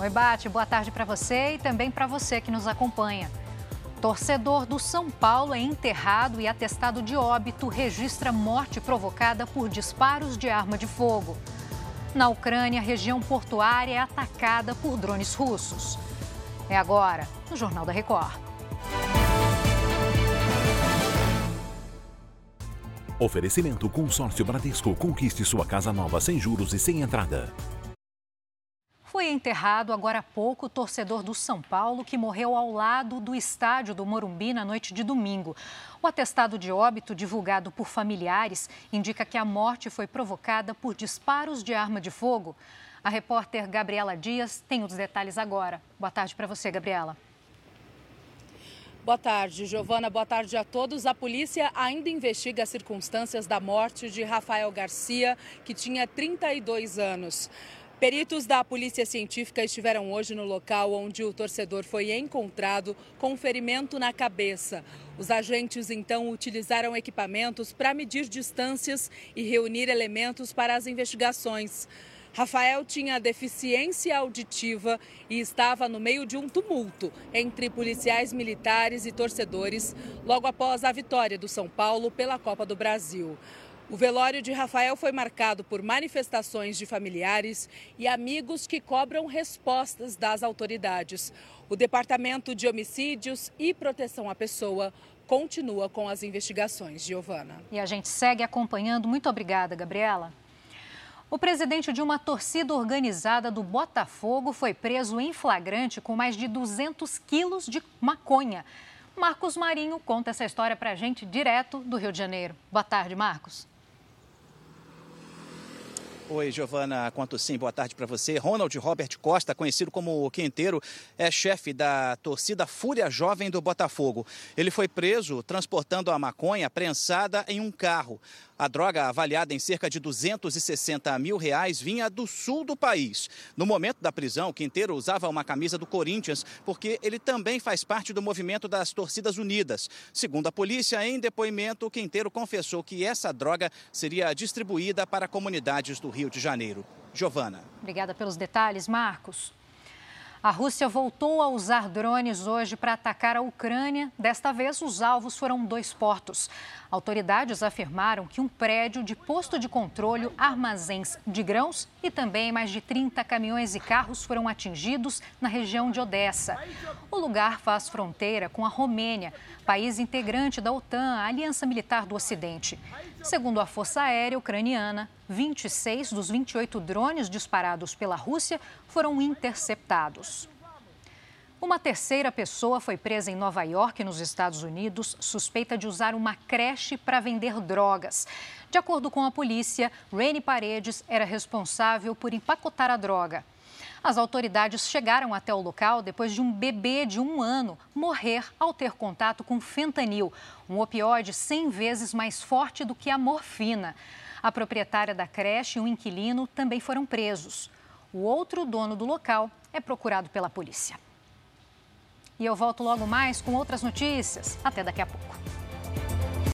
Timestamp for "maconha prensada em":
126.18-127.62